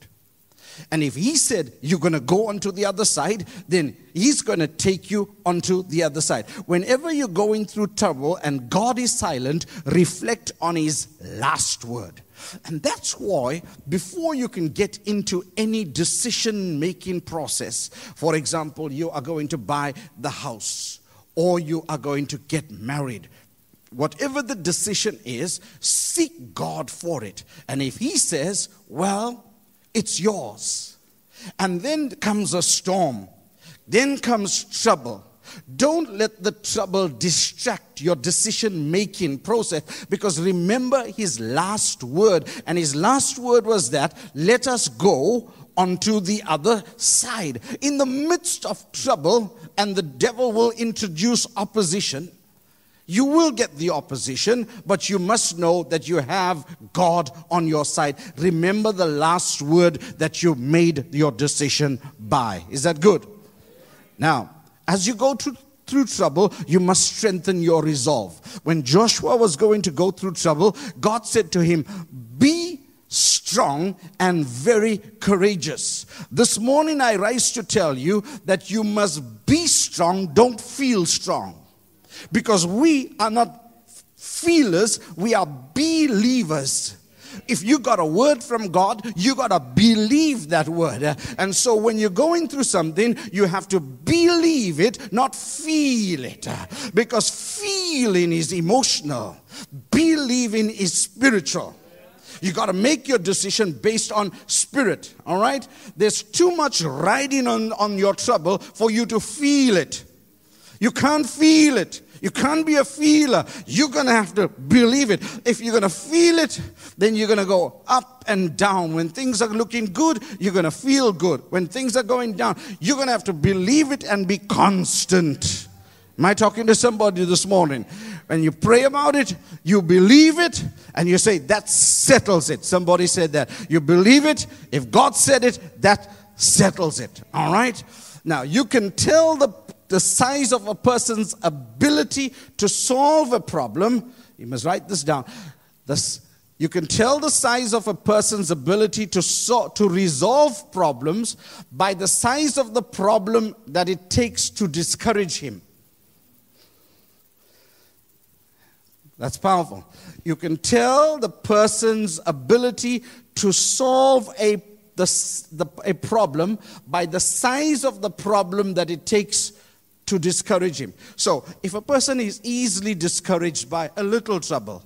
And 0.92 1.04
if 1.04 1.16
he 1.16 1.36
said 1.36 1.74
you're 1.82 2.00
going 2.00 2.14
to 2.14 2.20
go 2.20 2.48
onto 2.48 2.72
the 2.72 2.86
other 2.86 3.06
side, 3.06 3.48
then 3.68 3.96
he's 4.14 4.42
going 4.42 4.60
to 4.60 4.68
take 4.68 5.12
you 5.12 5.36
onto 5.46 5.84
the 5.84 6.04
other 6.04 6.22
side. 6.22 6.50
Whenever 6.66 7.12
you're 7.12 7.28
going 7.28 7.66
through 7.66 7.88
trouble 7.88 8.38
and 8.38 8.70
God 8.70 9.00
is 9.00 9.12
silent, 9.12 9.66
reflect 9.86 10.52
on 10.62 10.76
his 10.76 11.08
last 11.22 11.86
word. 11.86 12.22
And 12.66 12.82
that's 12.82 13.20
why, 13.20 13.62
before 13.88 14.34
you 14.34 14.48
can 14.48 14.70
get 14.70 15.00
into 15.06 15.44
any 15.58 15.84
decision 15.84 16.80
making 16.80 17.22
process, 17.22 17.90
for 18.16 18.36
example, 18.36 18.92
you 18.92 19.10
are 19.10 19.22
going 19.22 19.50
to 19.50 19.58
buy 19.58 19.94
the 20.18 20.30
house 20.30 21.00
or 21.36 21.60
you 21.60 21.84
are 21.90 21.98
going 21.98 22.28
to 22.28 22.38
get 22.38 22.72
married, 22.72 23.28
whatever 23.92 24.42
the 24.42 24.56
decision 24.56 25.20
is, 25.26 25.60
seek 25.80 26.54
God 26.54 26.90
for 26.90 27.24
it. 27.24 27.44
And 27.68 27.82
if 27.82 27.98
He 27.98 28.18
says, 28.18 28.70
well, 28.88 29.46
it's 29.93 30.19
yours. 30.19 30.98
And 31.58 31.81
then 31.81 32.12
comes 32.12 32.53
a 32.53 32.62
storm, 32.62 33.27
then 33.88 34.17
comes 34.17 34.65
trouble. 34.65 35.25
Don't 35.75 36.13
let 36.13 36.43
the 36.43 36.51
trouble 36.51 37.08
distract 37.08 38.01
your 38.01 38.15
decision 38.15 38.91
making 38.91 39.39
process 39.39 40.05
because 40.05 40.39
remember 40.39 41.05
his 41.05 41.39
last 41.39 42.03
word. 42.03 42.48
And 42.67 42.77
his 42.77 42.96
last 42.96 43.39
word 43.39 43.65
was 43.65 43.89
that 43.91 44.15
let 44.36 44.67
us 44.67 44.88
go 44.88 45.51
onto 45.75 46.19
the 46.19 46.43
other 46.46 46.84
side. 46.98 47.62
In 47.81 47.98
the 47.98 48.05
midst 48.05 48.65
of 48.65 48.91
trouble, 48.91 49.58
and 49.77 49.96
the 49.96 50.03
devil 50.03 50.51
will 50.51 50.72
introduce 50.72 51.48
opposition, 51.55 52.29
you 53.10 53.25
will 53.25 53.50
get 53.50 53.75
the 53.75 53.89
opposition, 53.89 54.68
but 54.86 55.10
you 55.10 55.18
must 55.18 55.58
know 55.58 55.82
that 55.82 56.08
you 56.08 56.18
have 56.18 56.63
God 56.94 57.32
on 57.50 57.68
your 57.68 57.84
side. 57.84 58.18
Remember 58.38 58.92
the 58.92 59.08
last 59.08 59.63
word 59.63 59.96
that 60.20 60.44
you 60.44 60.54
made 60.54 61.16
your 61.16 61.32
decision 61.32 62.00
by. 62.20 62.63
Is 62.70 62.84
that 62.84 63.01
good? 63.01 63.25
Now, 64.20 64.51
as 64.88 65.08
you 65.08 65.16
go 65.16 65.34
through, 65.34 65.58
through 65.88 66.06
trouble, 66.06 66.54
you 66.68 66.80
must 66.80 67.18
strengthen 67.18 67.63
your 67.63 67.82
resolve. 67.82 68.60
When 68.63 68.84
Joshua 68.84 69.36
was 69.36 69.56
going 69.56 69.82
to 69.84 69.92
go 69.92 70.12
through 70.12 70.34
trouble, 70.34 70.78
God 71.00 71.25
said 71.25 71.51
to 71.54 71.62
him, 71.62 71.86
Be 72.38 72.80
strong 73.08 73.96
and 74.20 74.46
very 74.46 75.00
courageous. 75.20 76.06
This 76.32 76.60
morning, 76.60 77.01
I 77.01 77.16
rise 77.16 77.54
to 77.54 77.63
tell 77.63 77.98
you 77.98 78.24
that 78.46 78.70
you 78.70 78.84
must 78.84 79.48
be 79.48 79.66
strong, 79.66 80.28
don't 80.36 80.62
feel 80.62 81.08
strong. 81.08 81.66
Because 82.32 82.66
we 82.66 83.16
are 83.20 83.32
not 83.32 83.66
feelers, 84.16 85.00
we 85.16 85.34
are 85.34 85.46
believers. 85.46 86.96
If 87.48 87.64
you 87.64 87.80
got 87.80 88.00
a 88.00 88.06
word 88.06 88.44
from 88.44 88.70
God, 88.70 89.02
you 89.16 89.36
got 89.36 89.50
to 89.50 89.60
believe 89.60 90.50
that 90.50 90.68
word. 90.68 91.16
And 91.38 91.56
so 91.56 91.76
when 91.76 91.98
you're 91.98 92.10
going 92.10 92.48
through 92.48 92.64
something, 92.64 93.18
you 93.32 93.46
have 93.46 93.68
to 93.70 93.80
believe 93.80 94.80
it, 94.80 95.12
not 95.14 95.36
feel 95.36 96.26
it. 96.26 96.48
Because 96.94 97.30
feeling 97.30 98.34
is 98.34 98.52
emotional, 98.52 99.38
believing 99.92 100.70
is 100.70 100.94
spiritual. 100.94 101.76
You 102.42 102.54
got 102.54 102.68
to 102.68 102.74
make 102.74 103.08
your 103.08 103.18
decision 103.18 103.74
based 103.74 104.12
on 104.12 104.32
spirit, 104.48 105.14
all 105.26 105.40
right? 105.40 105.68
There's 105.98 106.24
too 106.24 106.56
much 106.56 106.82
riding 106.82 107.48
on, 107.48 107.74
on 107.74 107.98
your 107.98 108.16
trouble 108.16 108.60
for 108.60 108.90
you 108.90 109.06
to 109.08 109.20
feel 109.20 109.76
it. 109.76 110.06
You 110.80 110.92
can't 110.92 111.28
feel 111.28 111.78
it. 111.78 112.02
You 112.22 112.32
can't 112.32 112.66
be 112.66 112.76
a 112.76 112.86
feeler. 112.86 113.46
You're 113.66 113.90
going 113.90 114.06
to 114.06 114.12
have 114.12 114.34
to 114.36 114.48
believe 114.48 115.12
it. 115.12 115.22
If 115.46 115.62
you're 115.62 115.72
going 115.72 115.84
to 115.84 115.90
feel 115.90 116.40
it, 116.40 116.60
then 116.98 117.16
you're 117.16 117.28
going 117.28 117.40
to 117.40 117.46
go 117.46 117.82
up 117.88 118.26
and 118.28 118.58
down. 118.58 118.94
When 118.94 119.10
things 119.10 119.42
are 119.42 119.48
looking 119.48 119.86
good, 119.86 120.24
you're 120.40 120.54
going 120.54 120.66
to 120.66 120.72
feel 120.72 121.12
good. 121.12 121.42
When 121.50 121.68
things 121.68 121.96
are 121.96 122.04
going 122.04 122.34
down, 122.34 122.58
you're 122.80 122.96
going 122.96 123.08
to 123.08 123.14
have 123.14 123.24
to 123.26 123.34
believe 123.34 123.92
it 123.92 124.04
and 124.04 124.28
be 124.28 124.38
constant. 124.38 125.68
Am 126.18 126.26
I 126.26 126.34
talking 126.34 126.68
to 126.68 126.76
somebody 126.76 127.24
this 127.24 127.46
morning? 127.46 127.86
when 128.30 128.44
you 128.44 128.52
pray 128.52 128.84
about 128.84 129.16
it, 129.16 129.36
you 129.64 129.82
believe 129.82 130.38
it, 130.38 130.64
and 130.94 131.10
you 131.10 131.18
say, 131.18 131.40
that 131.40 131.68
settles 131.68 132.52
it. 132.52 132.64
Somebody 132.64 133.08
said 133.08 133.32
that. 133.32 133.50
You 133.68 133.82
believe 133.82 134.24
it. 134.28 134.46
If 134.72 134.92
God 134.92 135.16
said 135.16 135.44
it, 135.44 135.58
that 135.82 136.08
settles 136.36 137.00
it. 137.00 137.24
All 137.34 137.52
right? 137.52 137.84
Now, 138.24 138.44
you 138.44 138.66
can 138.66 138.92
tell 138.92 139.36
the, 139.36 139.48
the 139.89 140.00
size 140.00 140.53
of 140.53 140.67
a 140.67 140.75
person's 140.75 141.36
ability 141.41 142.34
to 142.58 142.69
solve 142.69 143.34
a 143.34 143.39
problem. 143.39 144.13
You 144.38 144.48
must 144.48 144.63
write 144.63 144.88
this 144.88 145.03
down. 145.03 145.25
This, 145.86 146.22
you 146.58 146.69
can 146.69 146.86
tell 146.86 147.19
the 147.19 147.31
size 147.31 147.74
of 147.74 147.88
a 147.88 147.93
person's 147.93 148.51
ability 148.51 149.08
to, 149.08 149.22
so, 149.22 149.67
to 149.69 149.89
resolve 149.89 150.72
problems 150.72 151.38
by 151.72 151.93
the 151.93 152.08
size 152.08 152.58
of 152.58 152.74
the 152.74 152.84
problem 152.84 153.55
that 153.67 153.89
it 153.89 154.10
takes 154.10 154.50
to 154.51 154.67
discourage 154.67 155.39
him. 155.39 155.62
That's 159.17 159.38
powerful. 159.38 159.84
You 160.24 160.36
can 160.36 160.58
tell 160.58 161.17
the 161.17 161.29
person's 161.29 162.19
ability 162.25 163.03
to 163.36 163.51
solve 163.51 164.29
a, 164.39 164.58
the, 164.96 165.05
the, 165.51 165.65
a 165.84 165.93
problem 165.93 166.60
by 166.88 167.05
the 167.05 167.19
size 167.19 167.84
of 167.84 168.01
the 168.01 168.10
problem 168.10 168.75
that 168.75 168.89
it 168.89 169.05
takes 169.05 169.51
to 170.10 170.18
discourage 170.18 170.82
him. 170.82 170.94
So, 171.16 171.46
if 171.62 171.75
a 171.75 171.82
person 171.82 172.20
is 172.20 172.42
easily 172.44 172.96
discouraged 172.96 173.70
by 173.70 173.92
a 173.96 174.04
little 174.04 174.39
trouble, 174.39 174.84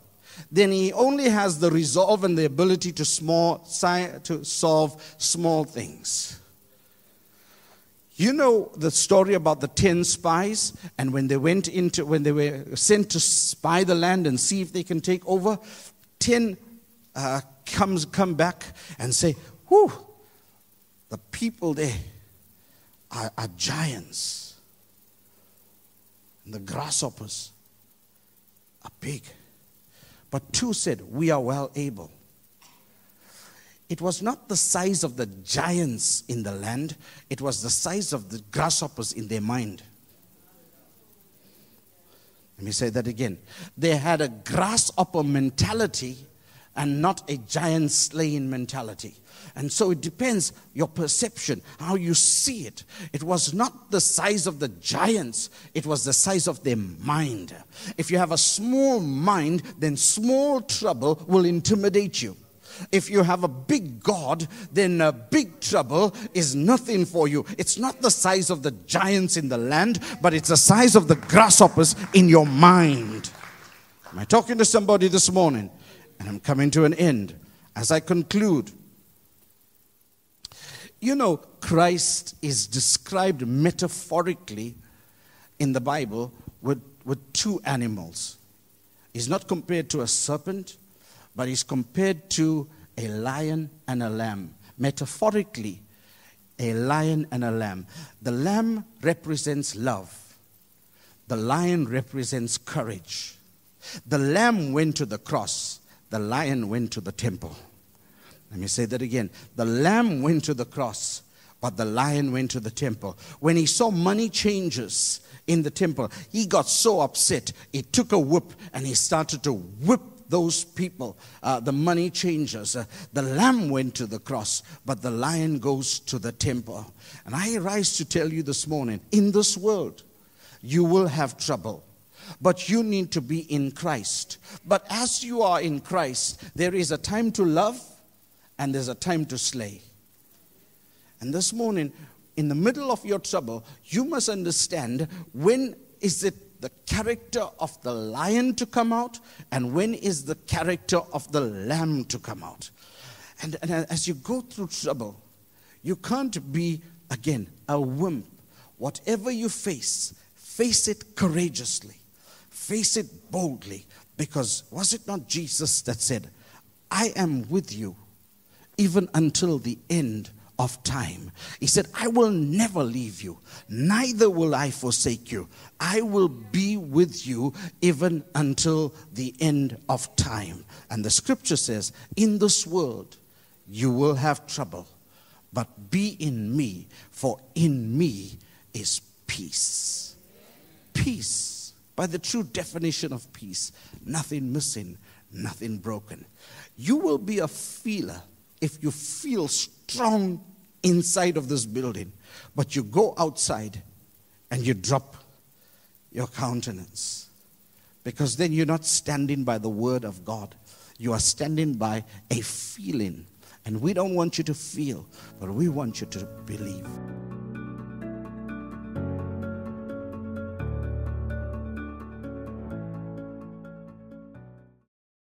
then 0.51 0.71
he 0.71 0.91
only 0.91 1.29
has 1.29 1.59
the 1.59 1.71
resolve 1.71 2.25
and 2.25 2.37
the 2.37 2.45
ability 2.45 2.91
to, 2.93 3.05
small, 3.05 3.59
to 3.59 4.43
solve 4.43 5.15
small 5.17 5.63
things. 5.63 6.39
You 8.15 8.33
know 8.33 8.69
the 8.75 8.91
story 8.91 9.33
about 9.33 9.61
the 9.61 9.69
10 9.69 10.03
spies 10.03 10.73
and 10.97 11.13
when 11.13 11.29
they 11.29 11.37
went 11.37 11.67
into 11.67 12.05
when 12.05 12.21
they 12.21 12.31
were 12.31 12.75
sent 12.75 13.09
to 13.11 13.19
spy 13.19 13.83
the 13.83 13.95
land 13.95 14.27
and 14.27 14.39
see 14.39 14.61
if 14.61 14.71
they 14.71 14.83
can 14.83 15.01
take 15.01 15.25
over 15.27 15.57
10 16.19 16.55
uh, 17.15 17.41
comes 17.65 18.05
come 18.05 18.35
back 18.35 18.65
and 18.99 19.15
say, 19.15 19.35
"Whew, 19.67 19.91
the 21.09 21.17
people 21.31 21.73
there 21.73 21.97
are, 23.13 23.31
are 23.37 23.47
giants. 23.57 24.52
And 26.45 26.53
the 26.53 26.59
grasshoppers 26.59 27.51
are 28.83 28.91
big." 28.99 29.23
But 30.33 30.51
two 30.51 30.73
said, 30.73 31.01
We 31.01 31.29
are 31.29 31.39
well 31.39 31.69
able. 31.75 32.09
It 33.87 34.01
was 34.01 34.23
not 34.23 34.49
the 34.49 34.57
size 34.57 35.03
of 35.03 35.15
the 35.15 35.27
giants 35.27 36.23
in 36.27 36.41
the 36.41 36.53
land, 36.53 36.95
it 37.29 37.39
was 37.39 37.61
the 37.61 37.69
size 37.69 38.13
of 38.13 38.29
the 38.29 38.39
grasshoppers 38.49 39.13
in 39.13 39.27
their 39.27 39.41
mind. 39.41 39.83
Let 42.57 42.65
me 42.65 42.71
say 42.71 42.89
that 42.89 43.05
again. 43.05 43.37
They 43.77 43.95
had 43.95 44.21
a 44.21 44.27
grasshopper 44.27 45.21
mentality 45.21 46.17
and 46.75 47.01
not 47.01 47.29
a 47.29 47.37
giant 47.37 47.91
slaying 47.91 48.49
mentality. 48.49 49.15
And 49.55 49.71
so 49.71 49.91
it 49.91 50.01
depends 50.01 50.53
your 50.73 50.87
perception, 50.87 51.61
how 51.79 51.95
you 51.95 52.13
see 52.13 52.65
it. 52.65 52.83
It 53.11 53.21
was 53.21 53.53
not 53.53 53.91
the 53.91 54.01
size 54.01 54.47
of 54.47 54.59
the 54.59 54.69
giants, 54.69 55.49
it 55.73 55.85
was 55.85 56.05
the 56.05 56.13
size 56.13 56.47
of 56.47 56.63
their 56.63 56.77
mind. 56.77 57.55
If 57.97 58.09
you 58.09 58.17
have 58.17 58.31
a 58.31 58.37
small 58.37 58.99
mind, 58.99 59.61
then 59.77 59.95
small 59.95 60.61
trouble 60.61 61.23
will 61.27 61.45
intimidate 61.45 62.21
you. 62.21 62.35
If 62.91 63.09
you 63.09 63.21
have 63.21 63.43
a 63.43 63.47
big 63.47 64.01
God, 64.01 64.47
then 64.71 64.99
a 65.01 65.11
big 65.11 65.59
trouble 65.59 66.15
is 66.33 66.55
nothing 66.55 67.05
for 67.05 67.27
you. 67.27 67.45
It's 67.57 67.77
not 67.77 68.01
the 68.01 68.09
size 68.09 68.49
of 68.49 68.63
the 68.63 68.71
giants 68.71 69.37
in 69.37 69.49
the 69.49 69.57
land, 69.57 69.99
but 70.21 70.33
it's 70.33 70.49
the 70.49 70.57
size 70.57 70.95
of 70.95 71.07
the 71.07 71.15
grasshoppers 71.15 71.95
in 72.13 72.29
your 72.29 72.47
mind. 72.47 73.29
Am 74.11 74.19
I 74.19 74.25
talking 74.25 74.57
to 74.57 74.65
somebody 74.65 75.07
this 75.07 75.31
morning? 75.31 75.69
And 76.23 76.29
I'm 76.29 76.39
coming 76.39 76.71
to 76.71 76.85
an 76.85 76.93
end. 76.93 77.35
As 77.75 77.91
I 77.91 77.99
conclude, 77.99 78.71
you 81.01 81.15
know, 81.15 81.35
Christ 81.59 82.35
is 82.41 82.65
described 82.65 83.45
metaphorically 83.45 84.75
in 85.59 85.73
the 85.73 85.81
Bible 85.81 86.31
with, 86.61 86.81
with 87.03 87.33
two 87.33 87.59
animals. 87.65 88.37
He's 89.11 89.27
not 89.27 89.49
compared 89.49 89.89
to 89.89 89.99
a 89.99 90.07
serpent, 90.07 90.77
but 91.35 91.49
he's 91.49 91.61
compared 91.61 92.29
to 92.31 92.69
a 92.97 93.09
lion 93.09 93.69
and 93.85 94.01
a 94.01 94.09
lamb. 94.09 94.55
Metaphorically, 94.77 95.81
a 96.57 96.73
lion 96.73 97.27
and 97.33 97.43
a 97.43 97.51
lamb. 97.51 97.85
The 98.21 98.31
lamb 98.31 98.85
represents 99.01 99.75
love, 99.75 100.37
the 101.27 101.35
lion 101.35 101.89
represents 101.89 102.57
courage. 102.57 103.35
The 104.07 104.17
lamb 104.17 104.71
went 104.71 104.95
to 104.95 105.05
the 105.05 105.17
cross, 105.17 105.81
the 106.13 106.19
lion 106.19 106.69
went 106.69 106.91
to 106.91 107.01
the 107.01 107.11
temple. 107.11 107.57
Let 108.51 108.59
me 108.59 108.67
say 108.67 108.85
that 108.85 109.01
again. 109.01 109.31
The 109.55 109.65
lamb 109.65 110.21
went 110.21 110.43
to 110.43 110.53
the 110.53 110.63
cross, 110.63 111.23
but 111.59 111.75
the 111.75 111.85
lion 111.85 112.31
went 112.31 112.51
to 112.51 112.59
the 112.59 112.69
temple. 112.69 113.17
When 113.39 113.57
he 113.57 113.65
saw 113.65 113.89
money 113.89 114.29
changes 114.29 115.21
in 115.47 115.63
the 115.63 115.71
temple, 115.71 116.11
he 116.31 116.45
got 116.45 116.67
so 116.67 117.01
upset. 117.01 117.51
He 117.71 117.81
took 117.81 118.11
a 118.11 118.19
whip 118.19 118.53
and 118.75 118.85
he 118.85 118.93
started 118.93 119.41
to 119.41 119.53
whip 119.53 120.01
those 120.29 120.63
people, 120.63 121.17
uh, 121.41 121.59
the 121.59 121.73
money 121.73 122.11
changers. 122.11 122.75
Uh, 122.75 122.85
the 123.13 123.23
lamb 123.23 123.69
went 123.69 123.95
to 123.95 124.05
the 124.05 124.19
cross, 124.19 124.61
but 124.85 125.01
the 125.01 125.09
lion 125.09 125.57
goes 125.57 125.97
to 126.01 126.19
the 126.19 126.31
temple. 126.31 126.93
And 127.25 127.33
I 127.33 127.57
rise 127.57 127.97
to 127.97 128.05
tell 128.05 128.31
you 128.31 128.43
this 128.43 128.67
morning 128.67 129.01
in 129.11 129.31
this 129.31 129.57
world, 129.57 130.03
you 130.61 130.83
will 130.83 131.07
have 131.07 131.37
trouble. 131.37 131.83
But 132.41 132.69
you 132.69 132.83
need 132.83 133.11
to 133.11 133.21
be 133.21 133.39
in 133.51 133.71
Christ. 133.71 134.37
But 134.65 134.85
as 134.89 135.23
you 135.23 135.41
are 135.41 135.61
in 135.61 135.79
Christ, 135.79 136.43
there 136.55 136.73
is 136.73 136.91
a 136.91 136.97
time 136.97 137.31
to 137.33 137.43
love 137.43 137.81
and 138.59 138.73
there's 138.73 138.87
a 138.87 138.95
time 138.95 139.25
to 139.27 139.37
slay. 139.37 139.81
And 141.19 141.33
this 141.33 141.53
morning, 141.53 141.93
in 142.35 142.49
the 142.49 142.55
middle 142.55 142.91
of 142.91 143.05
your 143.05 143.19
trouble, 143.19 143.65
you 143.85 144.03
must 144.03 144.29
understand 144.29 145.07
when 145.33 145.75
is 146.01 146.23
it 146.23 146.61
the 146.61 146.69
character 146.85 147.45
of 147.59 147.81
the 147.81 147.93
lion 147.93 148.55
to 148.55 148.65
come 148.65 148.93
out 148.93 149.19
and 149.51 149.73
when 149.73 149.93
is 149.93 150.25
the 150.25 150.35
character 150.35 150.99
of 151.11 151.29
the 151.31 151.41
lamb 151.41 152.05
to 152.05 152.17
come 152.17 152.41
out. 152.41 152.69
And, 153.41 153.57
and 153.61 153.71
as 153.89 154.07
you 154.07 154.13
go 154.13 154.41
through 154.41 154.67
trouble, 154.67 155.21
you 155.81 155.97
can't 155.97 156.51
be, 156.53 156.81
again, 157.11 157.49
a 157.67 157.79
wimp. 157.79 158.25
Whatever 158.77 159.29
you 159.29 159.49
face, 159.49 160.13
face 160.35 160.87
it 160.87 161.15
courageously, 161.15 161.95
face 162.53 162.97
it 162.97 163.31
boldly. 163.31 163.85
Because 164.15 164.63
was 164.71 164.93
it 164.93 165.07
not 165.07 165.27
Jesus 165.27 165.81
that 165.81 165.99
said, 165.99 166.29
I 166.89 167.11
am 167.15 167.49
with 167.49 167.75
you 167.75 167.95
even 168.77 169.09
until 169.13 169.59
the 169.59 169.77
end 169.89 170.29
of 170.59 170.81
time. 170.83 171.31
He 171.59 171.67
said, 171.67 171.87
I 171.95 172.07
will 172.07 172.29
never 172.29 172.83
leave 172.83 173.21
you, 173.21 173.39
neither 173.67 174.29
will 174.29 174.53
I 174.53 174.69
forsake 174.69 175.31
you. 175.31 175.49
I 175.79 176.01
will 176.01 176.29
be 176.29 176.77
with 176.77 177.25
you 177.25 177.53
even 177.81 178.23
until 178.35 178.93
the 179.13 179.33
end 179.39 179.77
of 179.89 180.15
time. 180.15 180.63
And 180.89 181.03
the 181.03 181.09
scripture 181.09 181.57
says, 181.57 181.91
In 182.15 182.37
this 182.37 182.67
world 182.67 183.17
you 183.67 183.91
will 183.91 184.15
have 184.15 184.45
trouble, 184.45 184.87
but 185.51 185.89
be 185.89 186.15
in 186.19 186.55
me, 186.55 186.87
for 187.09 187.39
in 187.55 187.97
me 187.97 188.37
is 188.73 189.01
peace. 189.25 190.15
Peace, 190.93 191.52
by 191.95 192.07
the 192.07 192.19
true 192.19 192.43
definition 192.43 193.13
of 193.13 193.31
peace, 193.33 193.71
nothing 194.05 194.51
missing, 194.51 194.97
nothing 195.31 195.77
broken. 195.77 196.25
You 196.75 196.97
will 196.97 197.17
be 197.17 197.39
a 197.39 197.47
feeler 197.47 198.21
if 198.61 198.81
you 198.81 198.91
feel 198.91 199.47
strong 199.47 200.43
inside 200.83 201.37
of 201.37 201.49
this 201.49 201.65
building, 201.65 202.11
but 202.55 202.75
you 202.75 202.83
go 202.83 203.13
outside 203.17 203.81
and 204.51 204.65
you 204.65 204.73
drop 204.73 205.15
your 206.11 206.27
countenance. 206.27 207.29
Because 208.03 208.35
then 208.35 208.51
you're 208.51 208.65
not 208.65 208.85
standing 208.85 209.43
by 209.43 209.57
the 209.57 209.69
word 209.69 210.03
of 210.03 210.25
God, 210.25 210.55
you 210.97 211.13
are 211.13 211.19
standing 211.19 211.73
by 211.73 212.03
a 212.29 212.41
feeling. 212.41 213.25
And 213.65 213.81
we 213.81 213.93
don't 213.93 214.13
want 214.13 214.37
you 214.37 214.43
to 214.45 214.53
feel, 214.53 215.05
but 215.39 215.49
we 215.49 215.69
want 215.69 216.01
you 216.01 216.07
to 216.07 216.25
believe. 216.45 216.85